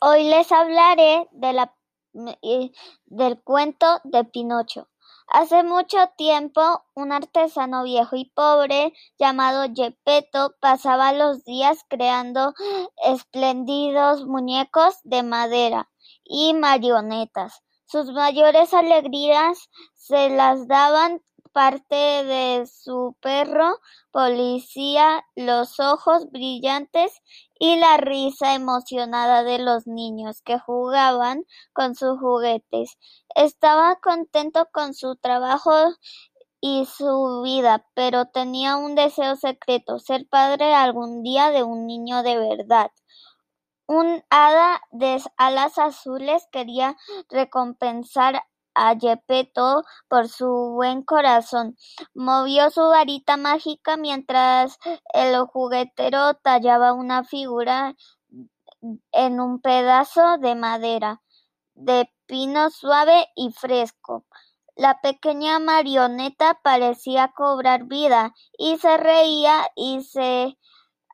[0.00, 1.74] Hoy les hablaré de la,
[2.12, 4.88] del cuento de Pinocho.
[5.26, 12.54] Hace mucho tiempo, un artesano viejo y pobre llamado Gepetto pasaba los días creando
[13.04, 15.90] espléndidos muñecos de madera
[16.22, 17.64] y marionetas.
[17.84, 21.20] Sus mayores alegrías se las daban
[21.58, 23.80] parte de su perro
[24.12, 27.20] policía, los ojos brillantes
[27.58, 32.96] y la risa emocionada de los niños que jugaban con sus juguetes.
[33.34, 35.72] Estaba contento con su trabajo
[36.60, 42.22] y su vida, pero tenía un deseo secreto, ser padre algún día de un niño
[42.22, 42.92] de verdad.
[43.88, 46.96] Un hada de alas azules quería
[47.28, 48.44] recompensar
[48.78, 51.76] a Gepetto por su buen corazón.
[52.14, 54.78] Movió su varita mágica mientras
[55.12, 57.96] el juguetero tallaba una figura
[59.12, 61.20] en un pedazo de madera
[61.74, 64.26] de pino suave y fresco.
[64.76, 70.56] La pequeña marioneta parecía cobrar vida y se reía y se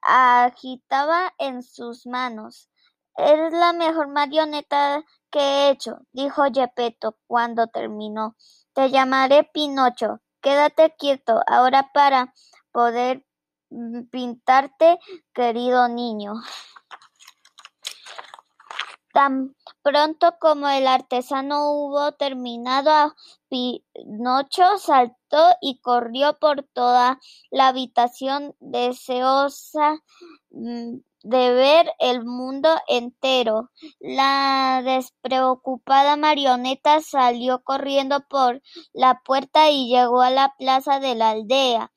[0.02, 2.68] agitaba en sus manos.
[3.16, 5.04] Es la mejor marioneta
[5.34, 8.36] que he hecho, dijo Gepetto cuando terminó.
[8.72, 10.20] Te llamaré Pinocho.
[10.40, 12.32] Quédate quieto ahora para
[12.70, 13.26] poder
[14.12, 15.00] pintarte,
[15.32, 16.34] querido niño.
[19.12, 23.14] Tan pronto como el artesano hubo terminado,
[23.48, 27.18] Pinocho saltó y corrió por toda
[27.50, 29.98] la habitación deseosa
[30.54, 33.70] de ver el mundo entero.
[33.98, 41.30] La despreocupada marioneta salió corriendo por la puerta y llegó a la plaza de la
[41.30, 41.90] aldea.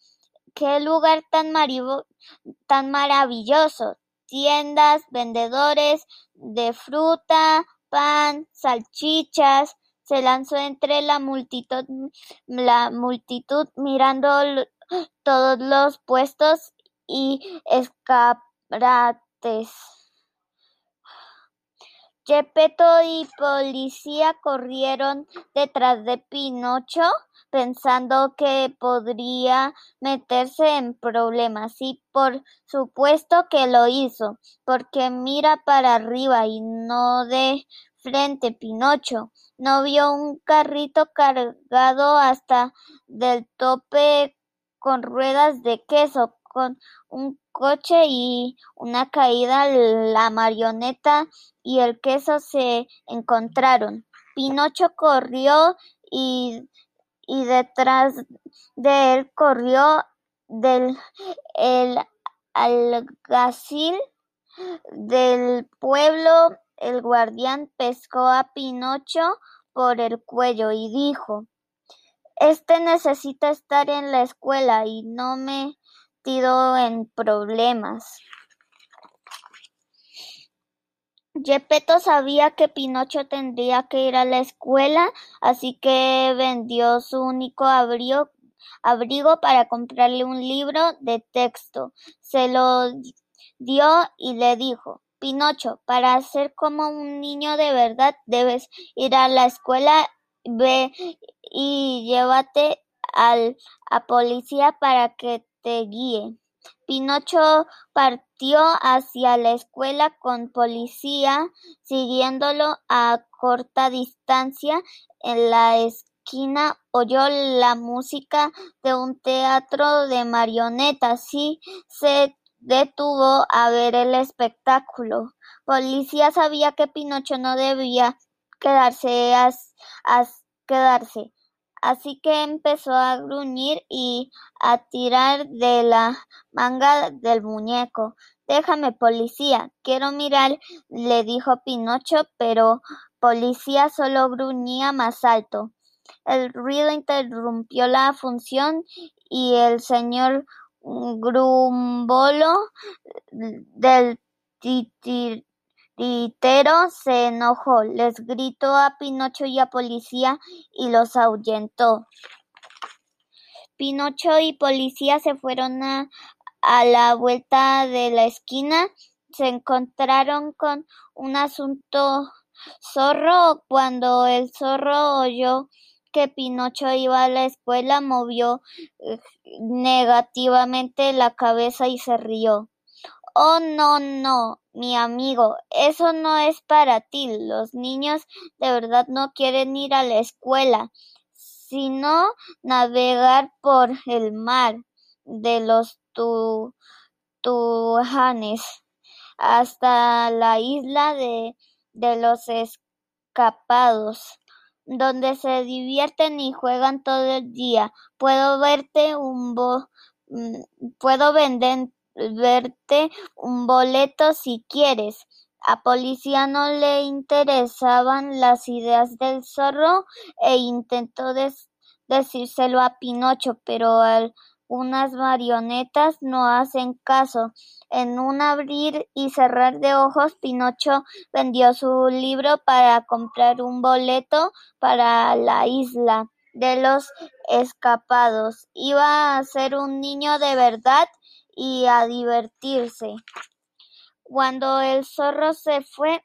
[0.56, 1.54] ¡Qué lugar tan,
[2.66, 3.98] tan maravilloso!
[4.26, 9.76] Tiendas, vendedores de fruta, pan, salchichas.
[10.04, 11.86] Se lanzó entre la multitud,
[12.46, 14.30] la multitud mirando
[15.24, 16.74] todos los puestos
[17.06, 18.47] y escapó
[22.26, 27.04] Gepetto y policía corrieron detrás de Pinocho
[27.50, 35.96] pensando que podría meterse en problemas y por supuesto que lo hizo, porque mira para
[35.96, 39.32] arriba y no de frente Pinocho.
[39.58, 42.74] No vio un carrito cargado hasta
[43.08, 44.36] del tope
[44.80, 51.28] con ruedas de queso, con un coche y una caída la marioneta
[51.62, 54.08] y el queso se encontraron.
[54.34, 55.78] Pinocho corrió
[56.10, 56.68] y,
[57.28, 58.16] y detrás
[58.76, 60.04] de él corrió
[60.48, 60.98] del
[61.54, 62.00] el
[62.54, 63.96] alguacil
[64.92, 66.58] del pueblo.
[66.78, 69.38] El guardián pescó a Pinocho
[69.74, 71.46] por el cuello y dijo
[72.40, 75.77] Este necesita estar en la escuela y no me
[76.28, 78.20] en problemas.
[81.46, 87.64] Gepetto sabía que Pinocho tendría que ir a la escuela, así que vendió su único
[87.64, 88.32] abrigo,
[88.82, 91.94] abrigo para comprarle un libro de texto.
[92.20, 92.92] Se lo
[93.60, 93.88] dio
[94.18, 99.46] y le dijo, Pinocho, para ser como un niño de verdad debes ir a la
[99.46, 100.10] escuela,
[100.44, 100.92] ve
[101.44, 102.84] y llévate
[103.14, 103.56] al,
[103.90, 105.47] a policía para que
[106.86, 111.50] Pinocho partió hacia la escuela con policía
[111.84, 114.82] siguiéndolo a corta distancia.
[115.20, 118.52] En la esquina oyó la música
[118.84, 125.34] de un teatro de marionetas y se detuvo a ver el espectáculo.
[125.66, 128.18] Policía sabía que Pinocho no debía
[128.60, 129.34] quedarse
[130.66, 131.34] quedarse
[131.90, 136.18] Así que empezó a gruñir y a tirar de la
[136.52, 138.16] manga del muñeco.
[138.48, 140.60] Déjame, policía, quiero mirar,
[140.90, 142.82] le dijo Pinocho, pero
[143.20, 145.72] Policía solo gruñía más alto.
[146.26, 148.84] El ruido interrumpió la función
[149.30, 150.46] y el señor
[150.82, 152.54] Grumbolo
[153.32, 154.20] del
[155.98, 160.40] Titero se enojó, les gritó a Pinocho y a Policía
[160.72, 162.06] y los ahuyentó.
[163.78, 166.08] Pinocho y Policía se fueron a,
[166.62, 168.88] a la vuelta de la esquina,
[169.32, 170.86] se encontraron con
[171.16, 172.32] un asunto
[172.94, 173.64] zorro.
[173.68, 175.68] Cuando el zorro oyó
[176.12, 178.62] que Pinocho iba a la escuela, movió
[179.00, 179.20] eh,
[179.62, 182.70] negativamente la cabeza y se rió.
[183.40, 187.30] Oh, no, no, mi amigo, eso no es para ti.
[187.40, 188.24] Los niños
[188.58, 190.92] de verdad no quieren ir a la escuela,
[191.34, 192.26] sino
[192.64, 194.76] navegar por el mar
[195.26, 196.00] de los
[197.42, 198.62] Tujanes
[199.38, 201.56] hasta la isla de,
[201.94, 204.40] de los escapados
[204.86, 207.94] donde se divierten y juegan todo el día.
[208.18, 209.90] Puedo verte un bo
[210.28, 210.62] mm,
[211.00, 211.90] puedo vender
[212.36, 215.28] verte un boleto si quieres.
[215.66, 220.06] A Policía no le interesaban las ideas del zorro
[220.42, 221.34] e intentó
[222.08, 227.54] decírselo a Pinocho, pero algunas marionetas no hacen caso.
[227.90, 231.04] En un abrir y cerrar de ojos, Pinocho
[231.34, 237.12] vendió su libro para comprar un boleto para la isla de los
[237.50, 238.68] escapados.
[238.74, 241.08] Iba a ser un niño de verdad
[241.58, 243.16] y a divertirse.
[244.22, 246.24] Cuando el zorro se fue,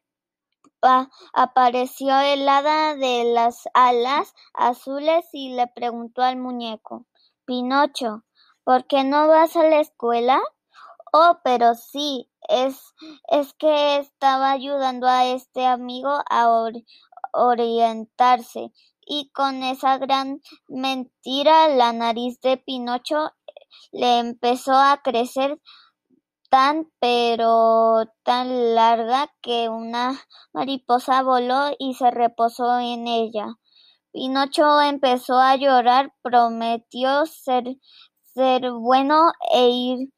[1.33, 7.07] apareció el hada de las alas azules y le preguntó al muñeco
[7.47, 8.25] Pinocho,
[8.63, 10.41] ¿por qué no vas a la escuela?
[11.15, 12.95] Oh, pero sí, es,
[13.29, 16.71] es que estaba ayudando a este amigo a
[17.33, 18.73] orientarse.
[19.05, 23.33] Y con esa gran mentira la nariz de Pinocho
[23.93, 25.59] le empezó a crecer
[26.51, 30.21] tan pero tan larga que una
[30.53, 33.57] mariposa voló y se reposó en ella.
[34.13, 37.65] Pinocho empezó a llorar, prometió ser,
[38.35, 40.13] ser bueno e ir,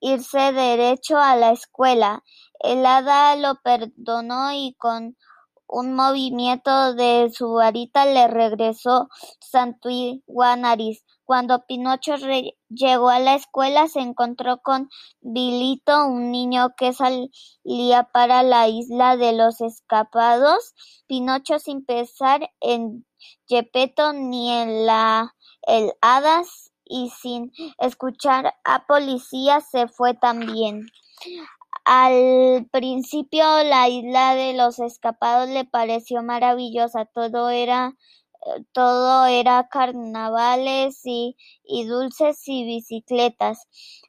[0.00, 2.22] irse derecho a la escuela.
[2.60, 5.16] El hada lo perdonó y con
[5.66, 9.08] un movimiento de su varita le regresó
[9.40, 11.04] Santigua Nariz.
[11.30, 12.16] Cuando Pinocho
[12.68, 14.88] llegó a la escuela se encontró con
[15.20, 20.74] Bilito, un niño que salía para la isla de los escapados.
[21.06, 23.06] Pinocho sin pensar en
[23.46, 25.36] Gepetto ni en la
[25.68, 30.88] el hadas y sin escuchar a policía se fue también.
[31.84, 37.94] Al principio la isla de los escapados le pareció maravillosa, todo era
[38.72, 41.36] todo era carnavales y,
[41.86, 43.66] dulces y bicicletas.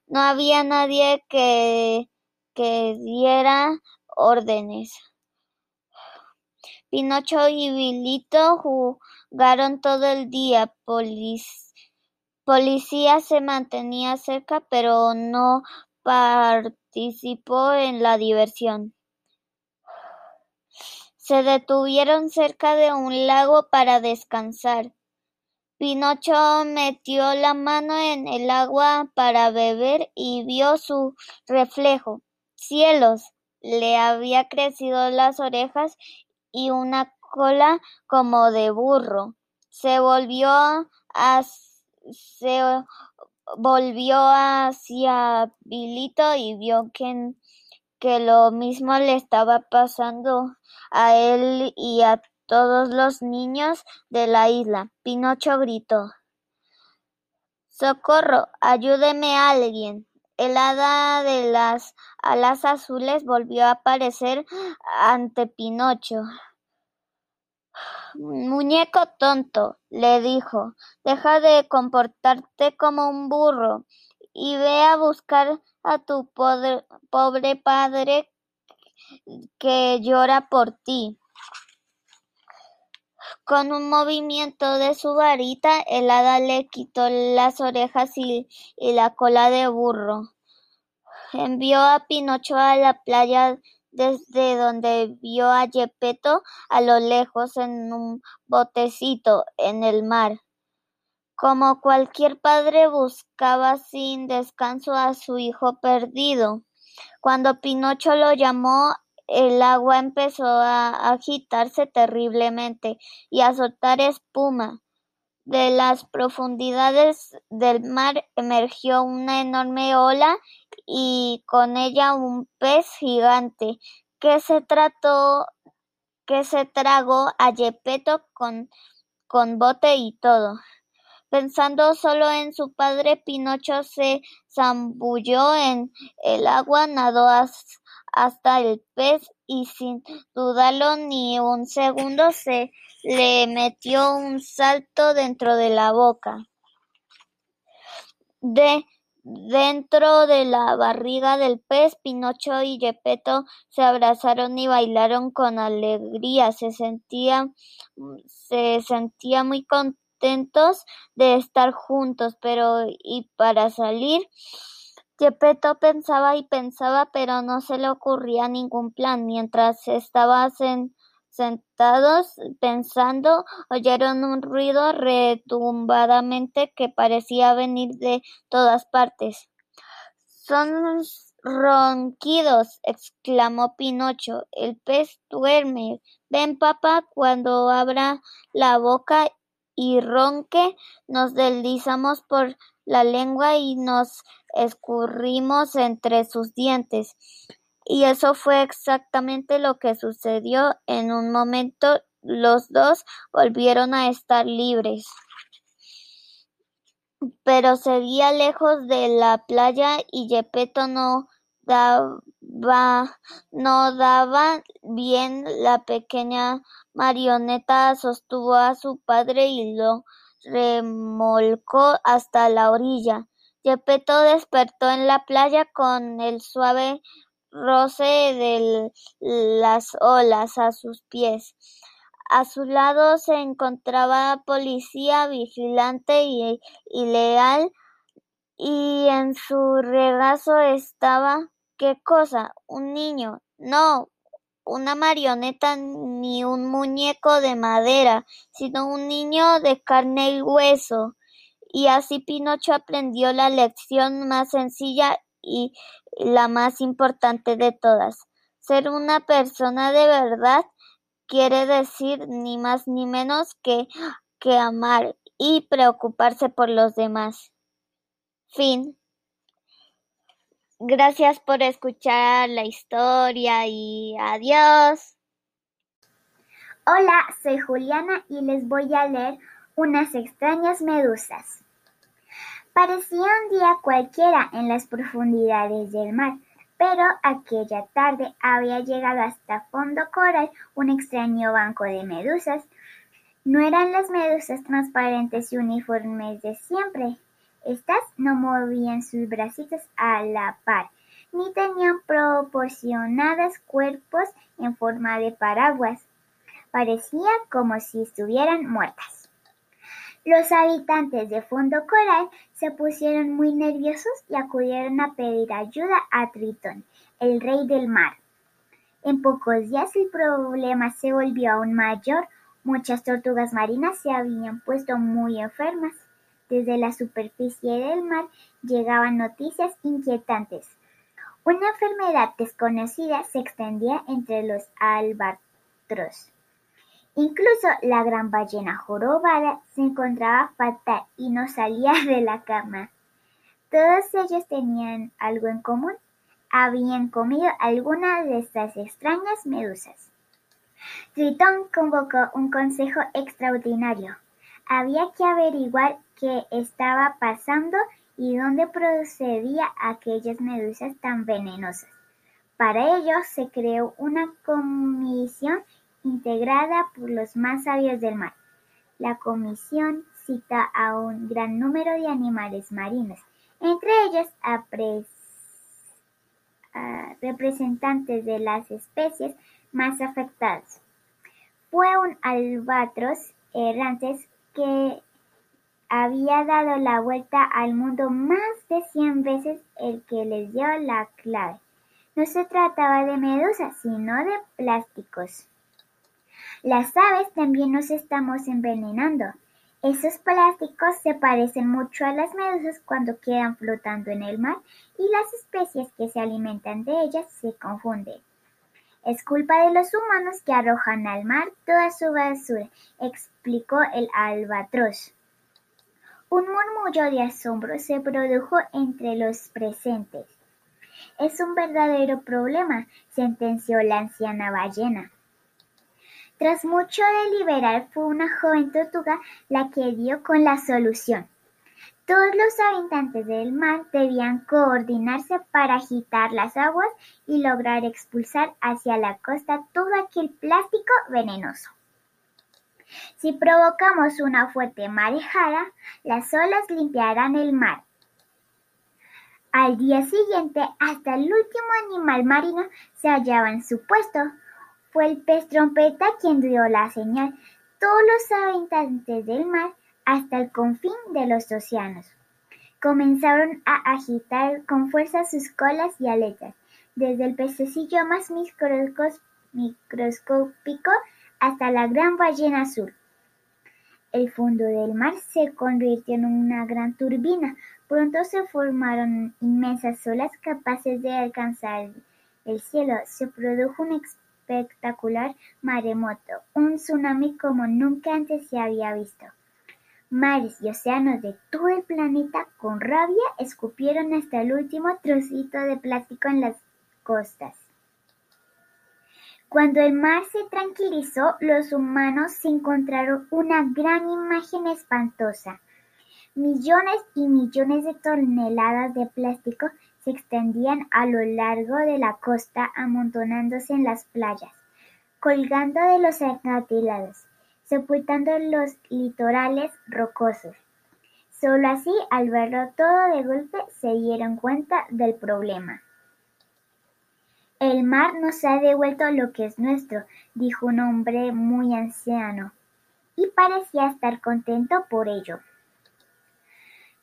[0.07, 2.07] No había nadie que,
[2.55, 3.71] diera
[4.15, 4.93] órdenes.
[6.89, 10.73] Pinocho y Bilito jugaron todo el día.
[12.43, 15.63] policía se mantenía cerca, pero no
[16.03, 18.93] participó en la diversión.
[21.31, 24.91] Se detuvieron cerca de un lago para descansar.
[25.77, 31.15] Pinocho metió la mano en el agua para beber y vio su
[31.47, 32.21] reflejo.
[32.55, 33.31] ¡Cielos!
[33.61, 35.95] Le había crecido las orejas
[36.51, 39.35] y una cola como de burro.
[39.69, 41.43] Se volvió a,
[42.11, 42.83] se
[44.33, 47.31] hacia Bilito y vio que
[48.01, 50.57] que lo mismo le estaba pasando
[50.89, 54.89] a él y a todos los niños de la isla.
[55.03, 56.11] Pinocho gritó
[57.69, 60.07] Socorro, ayúdeme alguien.
[60.35, 61.93] El hada de las
[62.23, 64.47] alas azules volvió a aparecer
[64.99, 66.23] ante Pinocho.
[68.15, 73.85] Muñeco tonto, le dijo, deja de comportarte como un burro
[74.33, 78.31] y ve a buscar a tu pobre padre
[79.57, 81.17] que llora por ti.
[83.43, 88.47] Con un movimiento de su varita, el hada le quitó las orejas y,
[88.77, 90.31] la cola de burro.
[91.33, 93.59] Envió a Pinocho a la playa
[93.91, 100.39] desde donde vio a Gepetto a lo lejos en un botecito en el mar.
[101.41, 106.61] Como cualquier padre buscaba sin descanso a su hijo perdido.
[107.19, 108.93] Cuando Pinocho lo llamó,
[109.25, 112.99] el agua empezó a agitarse terriblemente
[113.31, 114.83] y a soltar espuma.
[115.43, 120.37] De las profundidades del mar emergió una enorme ola
[120.85, 123.79] y con ella un pez gigante
[124.19, 124.63] que se
[126.27, 128.69] que se tragó a Gepetto con,
[129.25, 130.59] con bote y todo.
[131.31, 134.19] Pensando solo en su padre, Pinocho se
[134.53, 135.93] zambulló en
[136.25, 137.25] el agua, nadó
[138.11, 140.03] hasta el pez y sin
[140.35, 142.71] dudarlo ni un segundo se
[143.03, 146.43] le metió un salto dentro de la boca.
[148.41, 148.83] De,
[149.23, 156.51] Dentro de la barriga del pez, Pinocho y Gepetto se abrazaron y bailaron con alegría.
[156.51, 157.53] Se sentían,
[158.25, 159.63] se sentía muy
[161.15, 164.27] de estar juntos, pero y para salir,
[165.17, 169.25] Gepetto pensaba y pensaba, pero no se le ocurría ningún plan.
[169.25, 170.49] Mientras estaba
[171.29, 179.49] sentados pensando, oyeron un ruido retumbadamente que parecía venir de todas partes.
[180.25, 181.03] Son
[181.43, 184.47] ronquidos, exclamó Pinocho.
[184.51, 186.01] El pez duerme.
[186.29, 188.21] Ven, papá, cuando abra
[188.53, 189.27] la boca
[189.81, 194.21] y ronque, nos deslizamos por la lengua y nos
[194.53, 197.15] escurrimos entre sus dientes.
[197.83, 200.75] Y eso fue exactamente lo que sucedió.
[200.85, 205.07] En un momento los dos volvieron a estar libres.
[207.41, 211.27] Pero seguía lejos de la playa y Gepetto no
[211.63, 213.19] daba,
[213.51, 215.45] no daba bien.
[215.63, 216.61] La pequeña
[216.93, 220.03] marioneta sostuvo a su padre y lo
[220.43, 223.27] remolcó hasta la orilla.
[223.63, 227.01] Gepetto despertó en la playa con el suave
[227.51, 231.55] roce de las olas a sus pies.
[232.29, 236.59] A su lado se encontraba policía vigilante y,
[236.93, 237.71] leal,
[238.63, 241.49] y en su regazo estaba
[241.79, 242.53] ¿qué cosa?
[242.67, 243.39] un niño.
[243.57, 244.09] No,
[244.63, 251.15] una marioneta ni un muñeco de madera, sino un niño de carne y hueso.
[251.73, 255.73] Y así Pinocho aprendió la lección más sencilla y
[256.19, 258.27] la más importante de todas.
[258.59, 260.65] Ser una persona de verdad
[261.25, 263.87] quiere decir ni más ni menos que,
[264.39, 267.50] que amar y preocuparse por los demás.
[268.53, 268.97] Fin.
[270.77, 275.15] Gracias por escuchar la historia y adiós.
[276.85, 279.37] Hola, soy Juliana y les voy a leer
[279.75, 281.63] unas extrañas medusas.
[282.73, 286.33] Parecía un día cualquiera en las profundidades del mar,
[286.77, 292.65] pero aquella tarde había llegado hasta fondo coral un extraño banco de medusas.
[293.45, 297.17] No eran las medusas transparentes y uniformes de siempre.
[297.65, 300.89] Estas no movían sus bracitos a la par,
[301.31, 306.05] ni tenían proporcionados cuerpos en forma de paraguas.
[306.71, 309.29] Parecía como si estuvieran muertas.
[310.23, 316.31] Los habitantes de Fondo Coral se pusieron muy nerviosos y acudieron a pedir ayuda a
[316.31, 316.83] Tritón,
[317.19, 318.17] el rey del mar.
[319.03, 322.27] En pocos días el problema se volvió aún mayor.
[322.63, 325.93] Muchas tortugas marinas se habían puesto muy enfermas.
[326.51, 328.25] Desde la superficie del mar
[328.61, 330.67] llegaban noticias inquietantes.
[331.45, 336.29] Una enfermedad desconocida se extendía entre los albatros.
[337.15, 342.89] Incluso la gran ballena jorobada se encontraba fatal y no salía de la cama.
[343.69, 345.93] Todos ellos tenían algo en común.
[346.51, 350.11] Habían comido alguna de estas extrañas medusas.
[351.13, 354.17] Tritón convocó un consejo extraordinario.
[354.65, 357.77] Había que averiguar qué estaba pasando
[358.17, 361.89] y dónde procedía aquellas medusas tan venenosas.
[362.57, 365.63] Para ello se creó una comisión
[366.03, 368.33] integrada por los más sabios del mar.
[368.99, 373.19] La comisión cita a un gran número de animales marinos,
[373.59, 374.63] entre ellos a,
[377.21, 379.35] representantes de las especies
[379.71, 380.81] más afectadas.
[381.69, 385.01] Fue un albatros errantes que
[385.89, 388.39] había dado la vuelta al mundo más
[388.69, 391.59] de cien veces el que les dio la clave.
[392.15, 395.47] No se trataba de medusas, sino de plásticos.
[396.63, 399.25] Las aves también nos estamos envenenando.
[399.81, 404.57] Esos plásticos se parecen mucho a las medusas cuando quedan flotando en el mar
[404.97, 408.21] y las especies que se alimentan de ellas se confunden.
[409.03, 415.13] Es culpa de los humanos que arrojan al mar toda su basura, explicó el albatros.
[416.29, 420.27] Un murmullo de asombro se produjo entre los presentes.
[421.17, 425.11] Es un verdadero problema, sentenció la anciana ballena.
[426.37, 431.27] Tras mucho deliberar, fue una joven tortuga la que dio con la solución.
[432.11, 436.89] Todos los habitantes del mar debían coordinarse para agitar las aguas
[437.25, 441.69] y lograr expulsar hacia la costa todo aquel plástico venenoso.
[443.15, 445.71] Si provocamos una fuerte marejada,
[446.03, 447.85] las olas limpiarán el mar.
[449.53, 452.63] Al día siguiente, hasta el último animal marino
[452.95, 454.19] se hallaba en su puesto.
[454.91, 457.39] Fue el pez trompeta quien dio la señal.
[457.79, 459.71] Todos los habitantes del mar,
[460.11, 462.05] hasta el confín de los océanos,
[462.81, 466.53] comenzaron a agitar con fuerza sus colas y aletas,
[466.95, 468.29] desde el pececillo más
[469.53, 470.91] microscópico
[471.39, 472.93] hasta la gran ballena azul.
[474.11, 477.55] El fondo del mar se convirtió en una gran turbina.
[477.87, 481.89] Pronto se formaron inmensas olas capaces de alcanzar
[482.43, 482.95] el cielo.
[483.05, 489.25] Se produjo un espectacular maremoto, un tsunami como nunca antes se había visto.
[490.11, 495.77] Mares y océanos de todo el planeta con rabia escupieron hasta el último trocito de
[495.77, 496.57] plástico en las
[497.01, 497.55] costas.
[499.47, 505.61] Cuando el mar se tranquilizó, los humanos se encontraron una gran imagen espantosa.
[506.35, 509.67] Millones y millones de toneladas de plástico
[510.03, 514.51] se extendían a lo largo de la costa amontonándose en las playas,
[515.21, 517.27] colgando de los acantilados,
[517.71, 520.57] sepultando los litorales rocosos.
[521.29, 525.81] Solo así, al verlo todo de golpe, se dieron cuenta del problema.
[527.59, 532.51] El mar nos ha devuelto lo que es nuestro, dijo un hombre muy anciano,
[533.15, 535.39] y parecía estar contento por ello.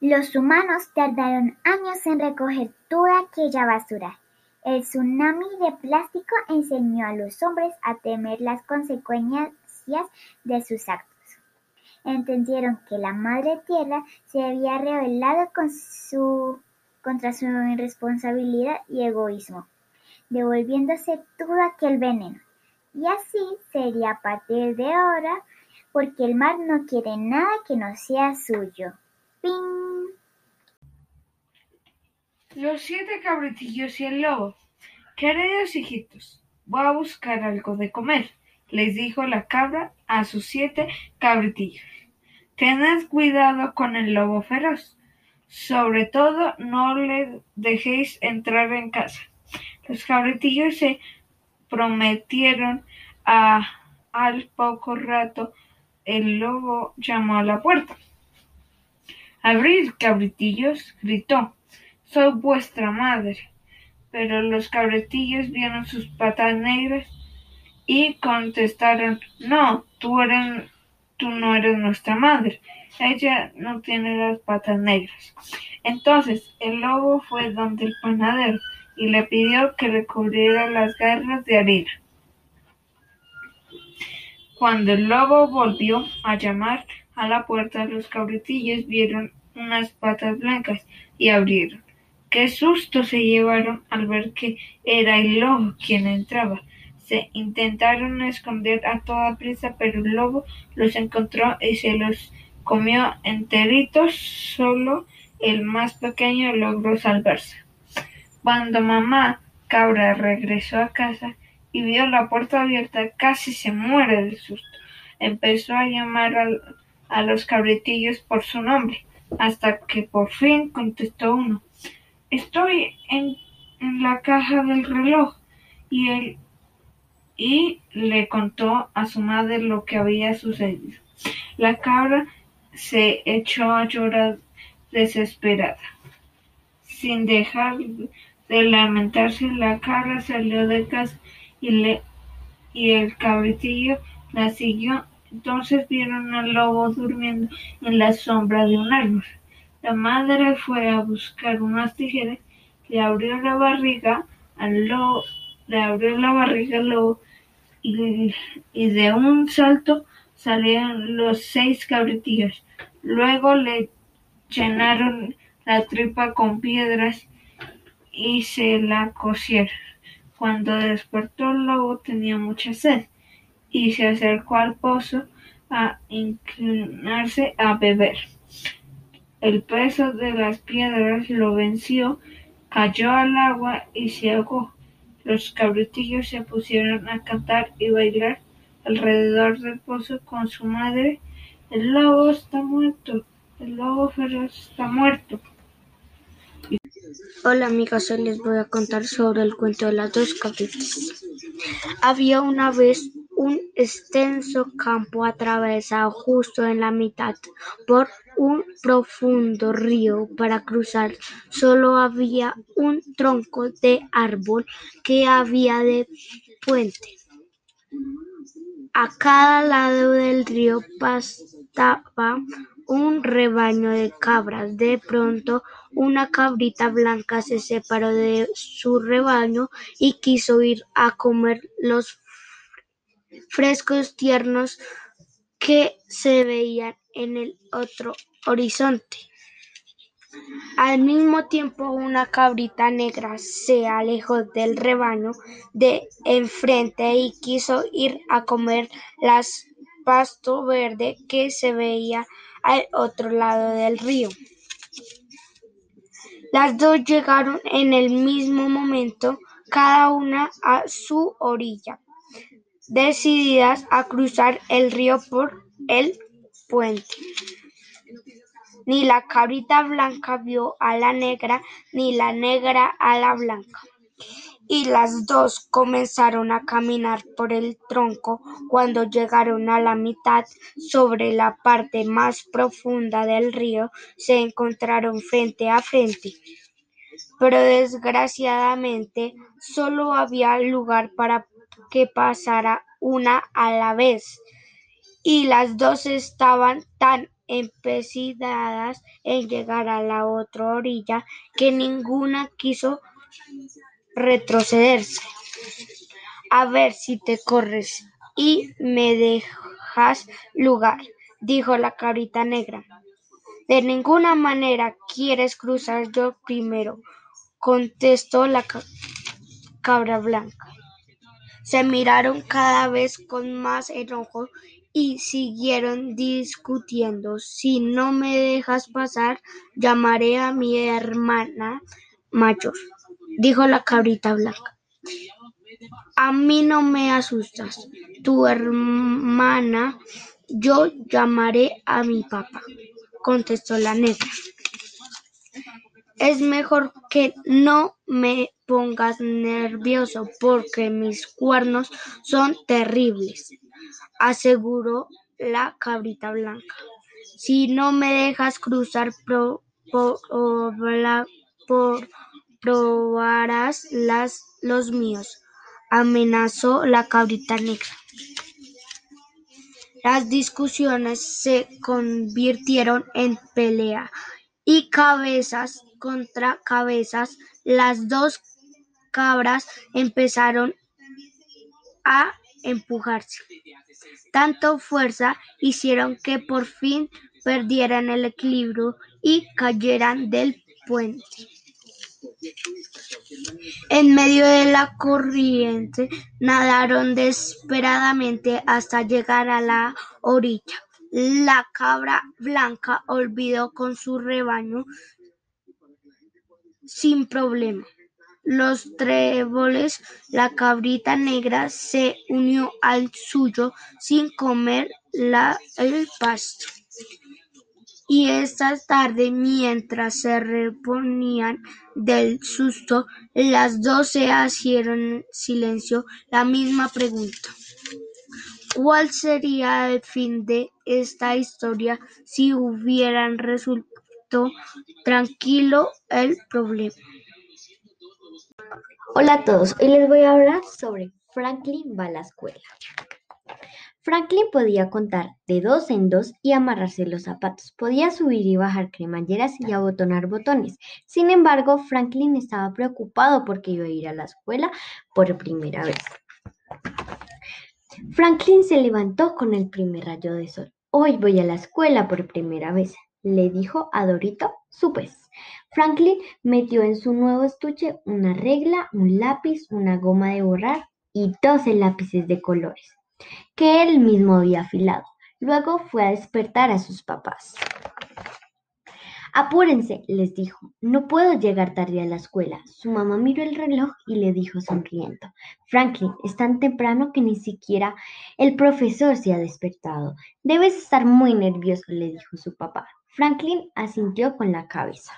[0.03, 4.21] Los humanos tardaron años en recoger toda aquella basura.
[4.67, 9.49] El tsunami de plástico enseñó a los hombres a temer las consecuencias
[10.45, 11.39] de sus actos.
[12.05, 15.51] Entendieron que la Madre Tierra se había rebelado
[17.03, 19.67] contra su irresponsabilidad y egoísmo
[20.31, 22.41] devolviéndose todo aquel veneno.
[22.95, 23.39] Y así
[23.71, 25.45] sería a partir de ahora,
[25.93, 28.93] porque el mar no quiere nada que no sea suyo.
[29.41, 30.13] ¡Ping!
[32.55, 34.57] Los siete cabritillos y el lobo.
[35.17, 38.31] Queridos hijitos, voy a buscar algo de comer,
[38.71, 41.85] les dijo la cabra a sus siete cabritillos.
[42.57, 44.97] Tened cuidado con el lobo feroz.
[45.47, 49.21] Sobre todo, no le dejéis entrar en casa.
[49.87, 51.01] Los cabritillos se
[51.71, 52.85] prometieron
[53.25, 53.67] a
[54.13, 55.53] al poco rato
[56.05, 57.97] el lobo llamó a la puerta.
[59.43, 61.55] Abrid, cabritillos, gritó,
[62.05, 63.51] soy vuestra madre.
[64.11, 67.07] Pero los cabritillos vieron sus patas negras
[67.89, 70.71] y contestaron, no, tú, eres,
[71.17, 72.61] tú no eres nuestra madre.
[73.01, 75.35] Ella no tiene las patas negras.
[75.83, 78.59] Entonces el lobo fue donde el panadero
[78.99, 81.91] y le pidió que le cubriera las garras de harina.
[84.59, 90.87] Cuando el lobo volvió a llamar a la puerta, los cabritillos vieron unas patas blancas
[91.17, 91.83] y abrieron.
[92.29, 96.61] Qué susto se llevaron al ver que era el lobo quien entraba.
[97.09, 100.45] Se intentaron esconder a toda prisa, pero el lobo
[100.75, 104.15] los encontró y se los comió enteritos.
[104.15, 105.07] Solo
[105.39, 107.57] el más pequeño logró salvarse.
[108.43, 111.35] Cuando mamá cabra regresó a casa
[111.73, 114.79] y vio la puerta abierta, casi se muere de susto.
[115.19, 116.35] Empezó a llamar
[117.09, 119.07] a, los cabritillos por su nombre,
[119.39, 121.63] hasta que por fin contestó uno.
[122.29, 123.35] Estoy en,
[123.81, 125.39] en la caja del reloj.
[125.89, 126.39] Y él
[127.39, 130.99] y le contó a su madre lo que había sucedido.
[131.57, 132.27] La cabra
[132.75, 134.39] se echó a llorar
[134.91, 135.79] desesperada,
[136.83, 137.79] sin dejar
[138.49, 141.19] de lamentarse, la cabra salió de casa
[141.61, 142.03] y, le,
[142.73, 143.99] y el cabritillo
[144.33, 145.05] la siguió.
[145.31, 149.25] Entonces vieron al lobo durmiendo en la sombra de un árbol.
[149.83, 152.39] La madre fue a buscar unas tijeras,
[152.89, 154.25] le abrió la barriga
[154.57, 155.23] al lobo,
[155.69, 157.21] le abrió la barriga al lobo
[157.83, 158.35] y,
[158.73, 162.65] de un salto salieron los seis cabritillos.
[163.03, 163.91] Luego le
[164.49, 167.27] llenaron la tripa con piedras
[168.13, 169.75] y se la cosieron.
[170.37, 173.07] Cuando despertó el lobo tenía mucha sed
[173.71, 175.25] y se acercó al pozo
[175.71, 178.17] a inclinarse a beber.
[179.41, 182.19] El peso de las piedras lo venció,
[182.71, 184.73] cayó al agua y se ahogó.
[185.29, 188.41] Los cabritillos se pusieron a cantar y bailar
[188.87, 191.21] alrededor del pozo con su madre.
[191.69, 193.27] El lobo está muerto,
[193.61, 195.39] el lobo feroz está muerto.
[197.45, 201.23] Hola amigas, hoy les voy a contar sobre el cuento de las dos cabritas.
[202.01, 207.35] Había una vez un extenso campo atravesado justo en la mitad
[207.87, 211.13] por un profundo río para cruzar
[211.51, 214.65] solo había un tronco de árbol
[215.03, 216.09] que había de
[216.65, 217.17] puente.
[218.95, 222.39] A cada lado del río pastaba
[222.87, 224.77] un rebaño de cabras.
[224.77, 231.61] De pronto una cabrita blanca se separó de su rebaño y quiso ir a comer
[231.79, 232.19] los
[233.51, 234.79] frescos tiernos
[235.59, 238.15] que se veían en el otro
[238.47, 239.19] horizonte.
[240.77, 245.33] Al mismo tiempo una cabrita negra se alejó del rebaño
[245.73, 248.89] de enfrente y quiso ir a comer
[249.21, 249.67] las
[250.05, 252.27] pasto verde que se veía
[252.63, 254.29] al otro lado del río.
[256.53, 262.01] Las dos llegaron en el mismo momento, cada una a su orilla,
[262.87, 266.19] decididas a cruzar el río por el
[266.69, 267.15] puente.
[268.87, 273.81] Ni la cabrita blanca vio a la negra, ni la negra a la blanca
[274.69, 278.43] y las dos comenzaron a caminar por el tronco.
[278.69, 280.45] Cuando llegaron a la mitad,
[280.77, 286.35] sobre la parte más profunda del río, se encontraron frente a frente.
[287.41, 291.47] Pero desgraciadamente solo había lugar para
[291.91, 294.41] que pasara una a la vez,
[295.23, 301.27] y las dos estaban tan empecinadas en llegar a la otra orilla
[301.57, 303.01] que ninguna quiso
[304.15, 305.21] retrocederse.
[306.51, 311.01] A ver si te corres y me dejas lugar,
[311.41, 312.85] dijo la cabrita negra.
[313.67, 317.01] De ninguna manera quieres cruzar yo primero,
[317.59, 318.65] contestó la
[319.83, 320.73] cabra blanca.
[321.65, 324.49] Se miraron cada vez con más enojo
[324.93, 327.39] y siguieron discutiendo.
[327.39, 329.41] Si no me dejas pasar,
[329.77, 331.83] llamaré a mi hermana
[332.31, 332.75] mayor
[333.39, 334.77] dijo la cabrita blanca.
[336.17, 337.89] A mí no me asustas,
[338.25, 339.99] tu hermana,
[340.49, 342.61] yo llamaré a mi papá,
[343.23, 344.27] contestó la negra.
[346.17, 351.91] Es mejor que no me pongas nervioso porque mis cuernos
[352.25, 353.51] son terribles,
[354.19, 356.75] aseguró la cabrita blanca.
[357.37, 359.63] Si no me dejas cruzar por,
[361.67, 362.09] por
[362.61, 365.43] probarás las, los míos,
[365.91, 367.87] amenazó la cabrita negra.
[370.05, 374.11] Las discusiones se convirtieron en pelea
[374.65, 377.39] y cabezas contra cabezas.
[377.65, 378.41] Las dos
[379.11, 380.75] cabras empezaron
[382.05, 383.43] a empujarse.
[384.33, 387.11] Tanto fuerza hicieron que por fin
[387.45, 391.25] perdieran el equilibrio y cayeran del puente.
[393.91, 396.09] En medio de la corriente
[396.41, 400.85] nadaron desesperadamente hasta llegar a la orilla.
[401.11, 404.85] La cabra blanca olvidó con su rebaño
[406.85, 407.87] sin problema
[408.49, 416.65] los tréboles, la cabrita negra se unió al suyo sin comer el pasto.
[418.09, 421.63] Y esta tarde, mientras se reponían
[421.95, 427.51] del susto, las dos se hicieron silencio la misma pregunta.
[428.75, 434.51] ¿Cuál sería el fin de esta historia si hubieran resuelto
[435.05, 436.95] tranquilo el problema?
[439.15, 442.61] Hola a todos, hoy les voy a hablar sobre Franklin va a la escuela.
[444.03, 447.73] Franklin podía contar de dos en dos y amarrarse los zapatos.
[447.79, 450.77] Podía subir y bajar cremalleras y abotonar botones.
[451.07, 454.71] Sin embargo, Franklin estaba preocupado porque iba a ir a la escuela
[455.15, 455.99] por primera vez.
[458.13, 460.73] Franklin se levantó con el primer rayo de sol.
[460.91, 465.28] Hoy voy a la escuela por primera vez, le dijo a Dorito, su pez.
[465.71, 471.33] Franklin metió en su nuevo estuche una regla, un lápiz, una goma de borrar y
[471.43, 472.99] doce lápices de colores
[473.55, 475.05] que él mismo había afilado.
[475.41, 477.55] Luego fue a despertar a sus papás.
[479.35, 480.73] Apúrense, les dijo.
[480.81, 482.61] No puedo llegar tarde a la escuela.
[482.67, 485.33] Su mamá miró el reloj y le dijo sonriendo.
[485.67, 487.95] Franklin, es tan temprano que ni siquiera
[488.37, 490.17] el profesor se ha despertado.
[490.43, 492.89] Debes estar muy nervioso, le dijo su papá.
[493.09, 495.13] Franklin asintió con la cabeza.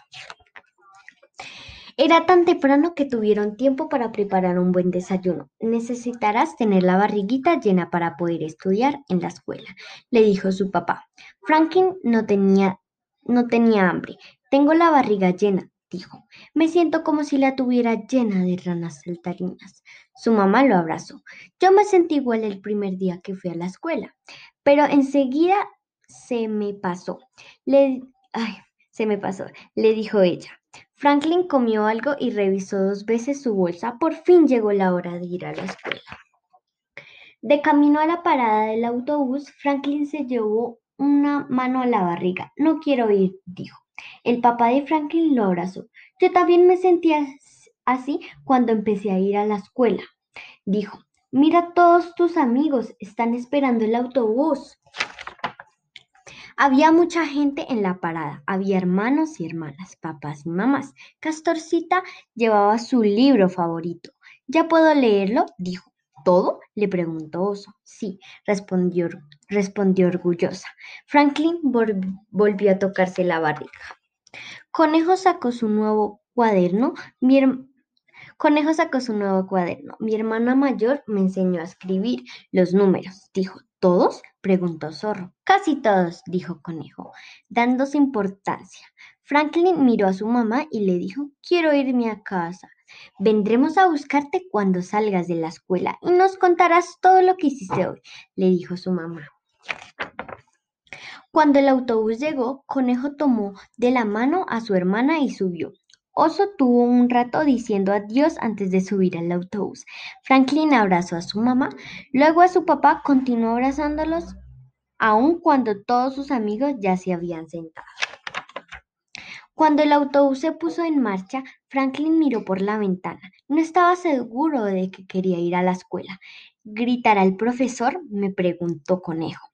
[1.96, 5.50] Era tan temprano que tuvieron tiempo para preparar un buen desayuno.
[5.60, 9.76] Necesitarás tener la barriguita llena para poder estudiar en la escuela,
[10.10, 11.08] le dijo su papá.
[11.42, 12.80] Franklin no tenía
[13.22, 14.16] no tenía hambre.
[14.50, 16.26] Tengo la barriga llena, dijo.
[16.54, 19.82] Me siento como si la tuviera llena de ranas saltarinas.
[20.14, 21.22] Su mamá lo abrazó.
[21.60, 24.16] Yo me sentí igual el primer día que fui a la escuela,
[24.62, 25.56] pero enseguida
[26.08, 27.18] se me pasó.
[27.64, 28.56] Le, ay,
[28.90, 30.59] se me pasó, le dijo ella.
[31.00, 33.96] Franklin comió algo y revisó dos veces su bolsa.
[33.98, 36.02] Por fin llegó la hora de ir a la escuela.
[37.40, 42.52] De camino a la parada del autobús, Franklin se llevó una mano a la barriga.
[42.58, 43.78] No quiero ir, dijo.
[44.24, 45.86] El papá de Franklin lo abrazó.
[46.20, 47.26] Yo también me sentía
[47.86, 50.02] así cuando empecé a ir a la escuela,
[50.66, 50.98] dijo.
[51.30, 54.78] Mira, todos tus amigos están esperando el autobús.
[56.62, 60.92] Había mucha gente en la parada, había hermanos y hermanas, papás y mamás.
[61.18, 62.02] Castorcita
[62.34, 64.10] llevaba su libro favorito.
[64.46, 65.46] ¿Ya puedo leerlo?
[65.56, 65.90] dijo.
[66.22, 66.60] ¿Todo?
[66.74, 67.72] le preguntó Oso.
[67.82, 69.08] Sí, respondió,
[69.48, 70.68] respondió orgullosa.
[71.06, 73.80] Franklin volvió a tocarse la barriga.
[74.70, 76.92] Conejo sacó su nuevo cuaderno.
[77.20, 77.40] Mi
[78.36, 79.96] Conejo sacó su nuevo cuaderno.
[79.98, 83.60] Mi hermana mayor me enseñó a escribir los números, dijo.
[83.80, 84.22] ¿Todos?
[84.42, 85.32] preguntó Zorro.
[85.42, 87.12] Casi todos, dijo Conejo,
[87.48, 88.86] dándose importancia.
[89.22, 92.68] Franklin miró a su mamá y le dijo, quiero irme a casa.
[93.18, 97.86] Vendremos a buscarte cuando salgas de la escuela y nos contarás todo lo que hiciste
[97.86, 98.02] hoy,
[98.34, 99.26] le dijo su mamá.
[101.30, 105.72] Cuando el autobús llegó, Conejo tomó de la mano a su hermana y subió.
[106.22, 109.86] Oso tuvo un rato diciendo adiós antes de subir al autobús.
[110.22, 111.70] Franklin abrazó a su mamá,
[112.12, 114.36] luego a su papá continuó abrazándolos,
[114.98, 117.86] aun cuando todos sus amigos ya se habían sentado.
[119.54, 123.32] Cuando el autobús se puso en marcha, Franklin miró por la ventana.
[123.48, 126.20] No estaba seguro de que quería ir a la escuela.
[126.64, 127.98] ¿Gritará el profesor?
[128.10, 129.48] me preguntó Conejo.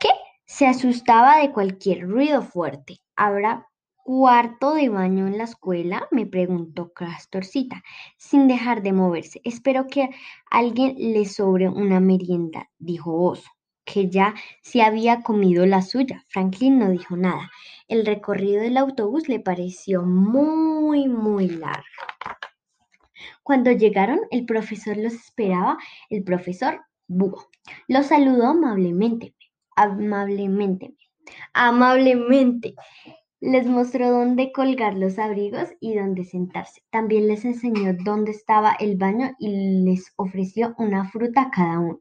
[0.00, 0.08] ¿Qué?
[0.46, 2.98] Se asustaba de cualquier ruido fuerte.
[3.14, 3.68] ¿Habrá
[4.04, 6.08] ¿Cuarto de baño en la escuela?
[6.10, 7.84] me preguntó Castorcita,
[8.16, 9.40] sin dejar de moverse.
[9.44, 10.10] Espero que
[10.50, 13.48] alguien le sobre una merienda, dijo Oso,
[13.84, 16.24] que ya se había comido la suya.
[16.26, 17.48] Franklin no dijo nada.
[17.86, 21.84] El recorrido del autobús le pareció muy, muy largo.
[23.44, 25.78] Cuando llegaron, el profesor los esperaba,
[26.10, 27.48] el profesor Búho.
[27.86, 29.36] Los saludó amablemente,
[29.76, 30.96] amablemente,
[31.52, 32.74] amablemente.
[33.44, 36.80] Les mostró dónde colgar los abrigos y dónde sentarse.
[36.90, 41.98] También les enseñó dónde estaba el baño y les ofreció una fruta a cada uno.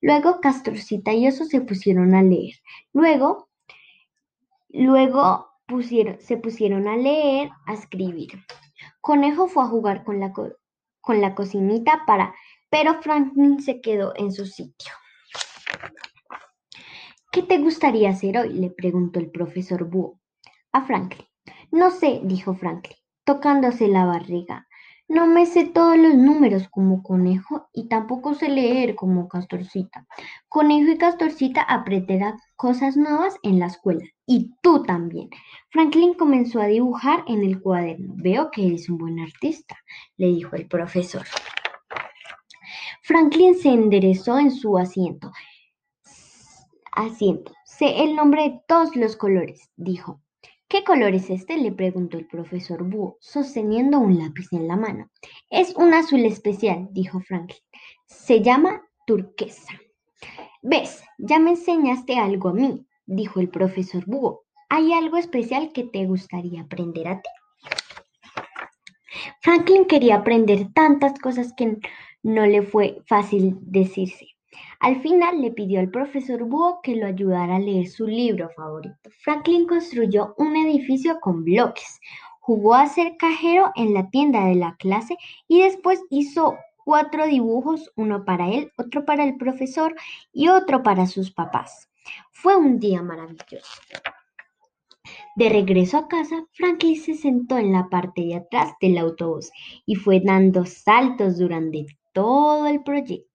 [0.00, 2.54] Luego Castorcita y Oso se pusieron a leer.
[2.92, 3.48] Luego,
[4.68, 5.48] luego
[6.20, 8.44] se pusieron a leer, a escribir.
[9.00, 12.36] Conejo fue a jugar con la, con la cocinita para,
[12.70, 14.92] pero Franklin se quedó en su sitio.
[17.32, 18.50] ¿Qué te gustaría hacer hoy?
[18.50, 20.20] le preguntó el profesor Búho
[20.74, 21.26] a Franklin.
[21.70, 24.66] No sé, dijo Franklin, tocándose la barriga.
[25.06, 30.06] No me sé todos los números como conejo y tampoco sé leer como castorcita.
[30.48, 34.04] Conejo y castorcita aprenderán cosas nuevas en la escuela.
[34.26, 35.28] Y tú también.
[35.70, 38.14] Franklin comenzó a dibujar en el cuaderno.
[38.16, 39.76] Veo que eres un buen artista,
[40.16, 41.24] le dijo el profesor.
[43.02, 45.30] Franklin se enderezó en su asiento.
[46.92, 47.52] Asiento.
[47.64, 50.23] Sé el nombre de todos los colores, dijo.
[50.74, 51.56] ¿Qué color es este?
[51.56, 55.08] le preguntó el profesor Búho, sosteniendo un lápiz en la mano.
[55.48, 57.60] Es un azul especial, dijo Franklin.
[58.06, 59.72] Se llama turquesa.
[60.62, 61.04] ¿Ves?
[61.16, 64.46] Ya me enseñaste algo a mí, dijo el profesor Búho.
[64.68, 67.30] ¿Hay algo especial que te gustaría aprender a ti?
[69.42, 71.78] Franklin quería aprender tantas cosas que
[72.24, 74.33] no le fue fácil decirse.
[74.80, 79.10] Al final le pidió al profesor Búho que lo ayudara a leer su libro favorito.
[79.22, 82.00] Franklin construyó un edificio con bloques,
[82.40, 85.16] jugó a ser cajero en la tienda de la clase
[85.48, 89.94] y después hizo cuatro dibujos, uno para él, otro para el profesor
[90.32, 91.88] y otro para sus papás.
[92.32, 93.80] Fue un día maravilloso.
[95.36, 99.50] De regreso a casa, Franklin se sentó en la parte de atrás del autobús
[99.84, 103.33] y fue dando saltos durante todo el proyecto.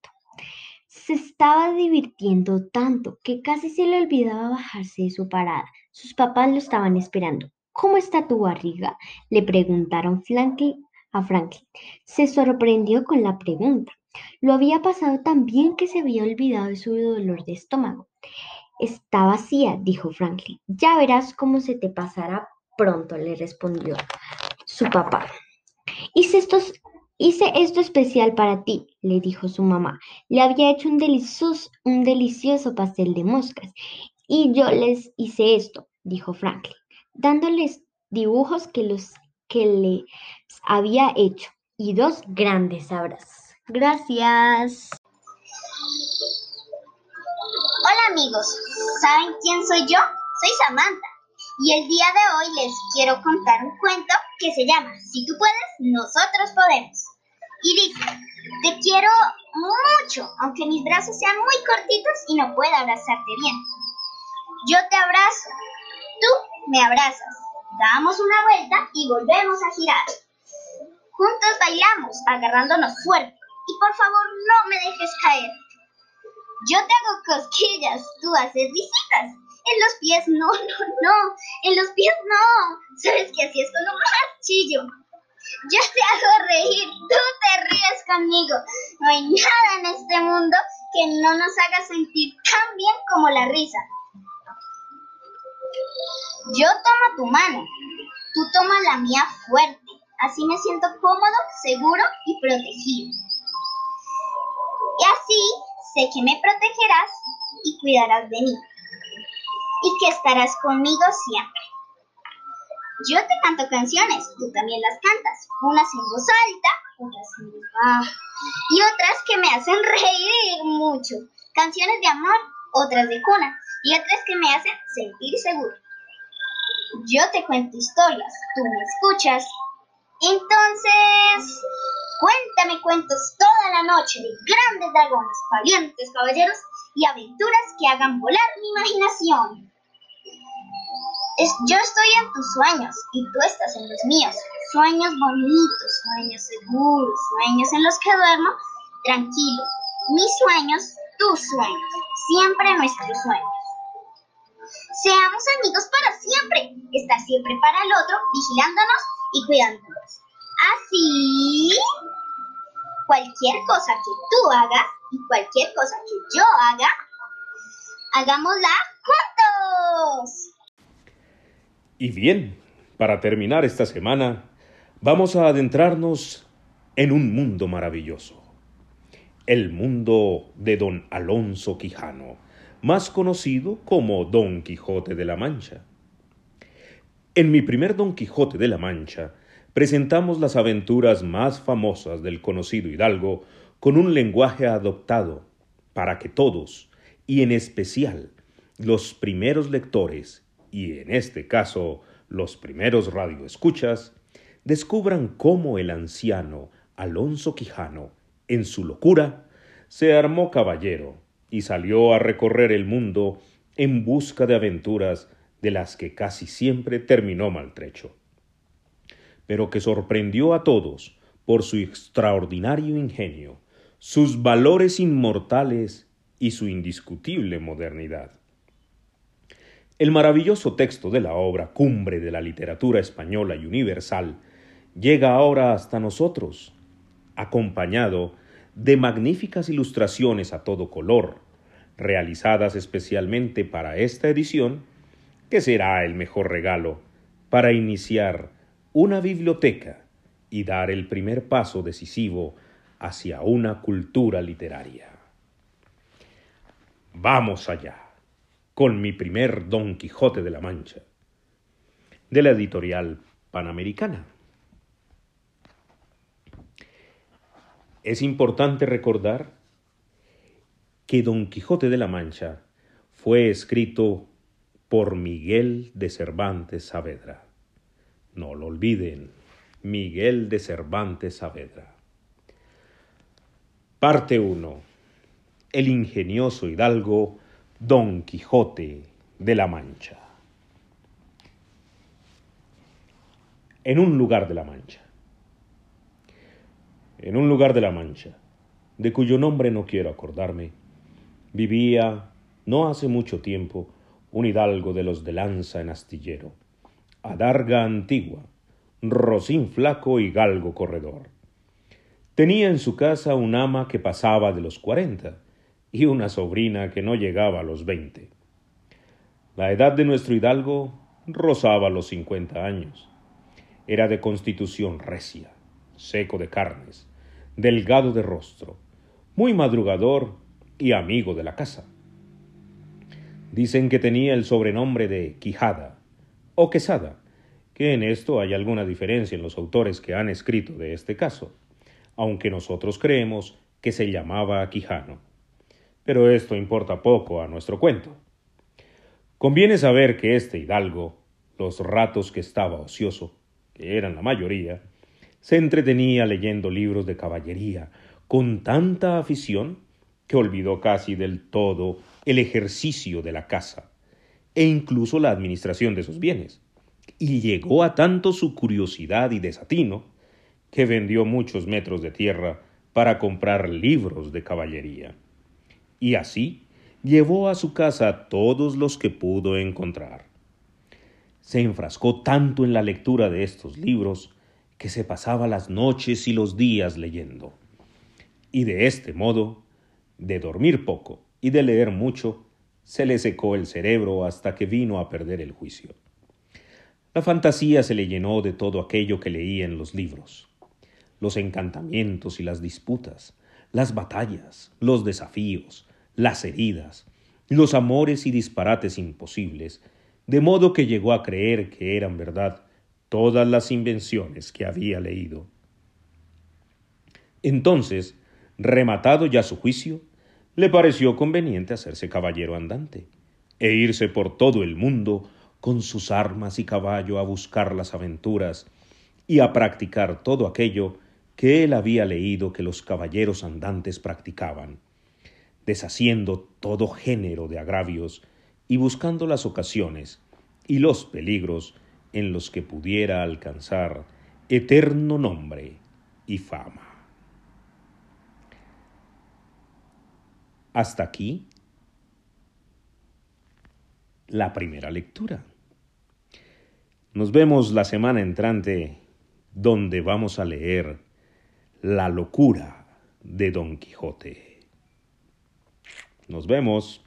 [0.89, 5.65] Se estaba divirtiendo tanto que casi se le olvidaba bajarse de su parada.
[5.91, 7.51] Sus papás lo estaban esperando.
[7.71, 8.97] ¿Cómo está tu barriga?
[9.29, 10.23] le preguntaron
[11.11, 11.67] a Franklin.
[12.05, 13.91] Se sorprendió con la pregunta.
[14.41, 18.07] Lo había pasado tan bien que se había olvidado de su dolor de estómago.
[18.79, 20.59] Está vacía, dijo Franklin.
[20.65, 23.95] Ya verás cómo se te pasará pronto, le respondió
[24.65, 25.27] su papá.
[26.15, 26.73] Hice estos
[27.21, 29.99] Hice esto especial para ti, le dijo su mamá.
[30.29, 33.69] Le había hecho un delicioso, pastel de moscas.
[34.25, 36.77] Y yo les hice esto, dijo Franklin.
[37.13, 39.11] dándoles dibujos que, los,
[39.49, 40.03] que les
[40.63, 43.53] había hecho y dos grandes abrazos.
[43.67, 44.89] Gracias.
[47.83, 48.47] Hola amigos,
[49.01, 49.99] ¿saben quién soy yo?
[50.41, 51.07] Soy Samantha
[51.61, 55.33] y el día de hoy les quiero contar un cuento que se llama Si tú
[55.37, 57.08] puedes, nosotros podemos.
[57.63, 58.05] Y dice,
[58.63, 59.09] te quiero
[59.53, 63.55] mucho, aunque mis brazos sean muy cortitos y no pueda abrazarte bien.
[64.67, 65.49] Yo te abrazo,
[66.21, 67.35] tú me abrazas,
[67.79, 70.05] damos una vuelta y volvemos a girar.
[71.11, 73.35] Juntos bailamos, agarrándonos fuerte,
[73.67, 75.49] y por favor no me dejes caer.
[76.69, 79.31] Yo te hago cosquillas, tú haces visitas.
[79.65, 82.79] En los pies no, no, no, en los pies no.
[83.03, 84.81] ¿Sabes que así es lo más chillo?
[85.49, 88.55] Yo te hago reír, tú te ríes conmigo.
[88.99, 90.57] No hay nada en este mundo
[90.93, 93.79] que no nos haga sentir tan bien como la risa.
[96.53, 97.65] Yo tomo tu mano,
[98.33, 99.91] tú tomas la mía fuerte.
[100.21, 103.11] Así me siento cómodo, seguro y protegido.
[104.99, 105.41] Y así
[105.93, 107.11] sé que me protegerás
[107.63, 108.55] y cuidarás de mí.
[109.81, 111.68] Y que estarás conmigo siempre.
[113.07, 117.63] Yo te canto canciones, tú también las cantas, unas en voz alta, otras en voz
[117.71, 118.11] baja,
[118.75, 121.15] y otras que me hacen reír mucho.
[121.55, 122.35] Canciones de amor,
[122.73, 125.73] otras de cuna, y otras que me hacen sentir seguro.
[127.07, 129.47] Yo te cuento historias, tú me escuchas.
[130.19, 131.63] Entonces,
[132.19, 136.57] cuéntame cuentos toda la noche de grandes dragones, valientes caballeros
[136.95, 139.71] y aventuras que hagan volar mi imaginación
[141.39, 144.35] yo estoy en tus sueños y tú estás en los míos.
[144.73, 148.49] Sueños bonitos, sueños seguros, sueños en los que duermo
[149.05, 149.63] tranquilo.
[150.09, 150.83] Mis sueños,
[151.17, 151.91] tus sueños,
[152.27, 153.55] siempre nuestros sueños.
[155.01, 159.01] Seamos amigos para siempre, estar siempre para el otro, vigilándonos
[159.33, 160.09] y cuidándonos.
[160.75, 161.79] Así,
[163.07, 166.89] cualquier cosa que tú hagas y cualquier cosa que yo haga,
[168.13, 168.75] hagámosla
[169.07, 170.58] juntos.
[172.01, 172.55] Y bien,
[172.95, 174.45] para terminar esta semana,
[175.01, 176.47] vamos a adentrarnos
[176.95, 178.41] en un mundo maravilloso.
[179.45, 182.37] El mundo de don Alonso Quijano,
[182.81, 185.83] más conocido como Don Quijote de la Mancha.
[187.35, 189.33] En mi primer Don Quijote de la Mancha,
[189.73, 193.43] presentamos las aventuras más famosas del conocido Hidalgo
[193.81, 195.45] con un lenguaje adoptado
[195.91, 196.89] para que todos,
[197.27, 198.31] y en especial
[198.77, 204.13] los primeros lectores y en este caso los primeros radioescuchas,
[204.63, 208.11] descubran cómo el anciano Alonso Quijano,
[208.47, 209.47] en su locura,
[209.87, 213.41] se armó caballero y salió a recorrer el mundo
[213.75, 215.29] en busca de aventuras
[215.61, 218.15] de las que casi siempre terminó maltrecho,
[219.47, 223.59] pero que sorprendió a todos por su extraordinario ingenio,
[223.97, 228.38] sus valores inmortales y su indiscutible modernidad.
[229.99, 234.37] El maravilloso texto de la obra cumbre de la literatura española y universal
[234.97, 236.73] llega ahora hasta nosotros,
[237.35, 238.33] acompañado
[238.75, 241.39] de magníficas ilustraciones a todo color,
[241.97, 244.83] realizadas especialmente para esta edición,
[245.49, 247.01] que será el mejor regalo
[247.49, 248.51] para iniciar
[248.93, 250.05] una biblioteca
[250.49, 252.55] y dar el primer paso decisivo
[252.99, 255.09] hacia una cultura literaria.
[257.13, 258.08] Vamos allá
[258.79, 261.01] con mi primer Don Quijote de la Mancha,
[262.29, 263.19] de la editorial
[263.51, 264.25] Panamericana.
[268.05, 269.51] Es importante recordar
[271.07, 272.61] que Don Quijote de la Mancha
[273.11, 274.29] fue escrito
[274.87, 277.43] por Miguel de Cervantes Saavedra.
[278.33, 279.31] No lo olviden,
[279.83, 281.97] Miguel de Cervantes Saavedra.
[283.99, 284.81] Parte 1.
[285.73, 287.38] El ingenioso hidalgo
[287.81, 289.03] Don Quijote
[289.39, 290.19] de la Mancha.
[293.85, 294.99] En un lugar de la Mancha.
[297.19, 298.37] En un lugar de la Mancha,
[298.97, 300.71] de cuyo nombre no quiero acordarme,
[301.53, 302.31] vivía,
[302.65, 303.87] no hace mucho tiempo,
[304.33, 306.51] un hidalgo de los de lanza en astillero,
[307.23, 308.43] adarga antigua,
[309.01, 311.29] rocín flaco y galgo corredor.
[312.35, 315.37] Tenía en su casa un ama que pasaba de los cuarenta,
[315.91, 318.29] y una sobrina que no llegaba a los veinte.
[319.55, 320.93] La edad de nuestro hidalgo
[321.27, 323.09] rozaba los cincuenta años.
[323.87, 325.51] Era de constitución recia,
[325.95, 327.07] seco de carnes,
[327.55, 328.77] delgado de rostro,
[329.35, 330.35] muy madrugador
[330.77, 331.87] y amigo de la casa.
[333.51, 335.97] Dicen que tenía el sobrenombre de Quijada
[336.55, 337.19] o Quesada,
[337.73, 341.51] que en esto hay alguna diferencia en los autores que han escrito de este caso,
[342.15, 345.28] aunque nosotros creemos que se llamaba Quijano.
[346.09, 348.17] Pero esto importa poco a nuestro cuento.
[349.37, 351.21] Conviene saber que este hidalgo,
[351.59, 353.37] los ratos que estaba ocioso,
[353.75, 354.81] que eran la mayoría,
[355.39, 357.91] se entretenía leyendo libros de caballería
[358.27, 359.81] con tanta afición
[360.25, 363.91] que olvidó casi del todo el ejercicio de la casa
[364.55, 366.59] e incluso la administración de sus bienes.
[367.19, 370.05] Y llegó a tanto su curiosidad y desatino
[370.71, 372.61] que vendió muchos metros de tierra
[372.93, 375.15] para comprar libros de caballería.
[375.99, 376.63] Y así
[377.03, 380.25] llevó a su casa todos los que pudo encontrar.
[381.41, 384.33] Se enfrascó tanto en la lectura de estos libros
[384.77, 387.53] que se pasaba las noches y los días leyendo.
[388.51, 389.63] Y de este modo,
[390.17, 392.45] de dormir poco y de leer mucho,
[392.83, 395.93] se le secó el cerebro hasta que vino a perder el juicio.
[397.13, 400.47] La fantasía se le llenó de todo aquello que leía en los libros,
[401.19, 403.35] los encantamientos y las disputas,
[403.71, 405.88] las batallas, los desafíos,
[406.19, 407.05] las heridas,
[407.47, 409.81] los amores y disparates imposibles,
[410.27, 412.65] de modo que llegó a creer que eran verdad
[413.07, 415.47] todas las invenciones que había leído.
[417.41, 418.15] Entonces,
[418.57, 420.01] rematado ya su juicio,
[420.57, 423.07] le pareció conveniente hacerse caballero andante
[423.57, 425.29] e irse por todo el mundo
[425.61, 428.67] con sus armas y caballo a buscar las aventuras
[429.25, 430.97] y a practicar todo aquello
[431.37, 434.79] que él había leído que los caballeros andantes practicaban,
[435.69, 438.23] deshaciendo todo género de agravios
[438.67, 440.19] y buscando las ocasiones
[440.65, 441.75] y los peligros
[442.11, 444.03] en los que pudiera alcanzar
[444.49, 445.77] eterno nombre
[446.25, 447.05] y fama.
[450.73, 451.45] Hasta aquí
[454.25, 455.45] la primera lectura.
[457.13, 458.97] Nos vemos la semana entrante
[459.53, 460.97] donde vamos a leer
[461.83, 462.87] La locura
[463.21, 464.48] de Don Quijote.
[466.29, 467.01] Nos vemos.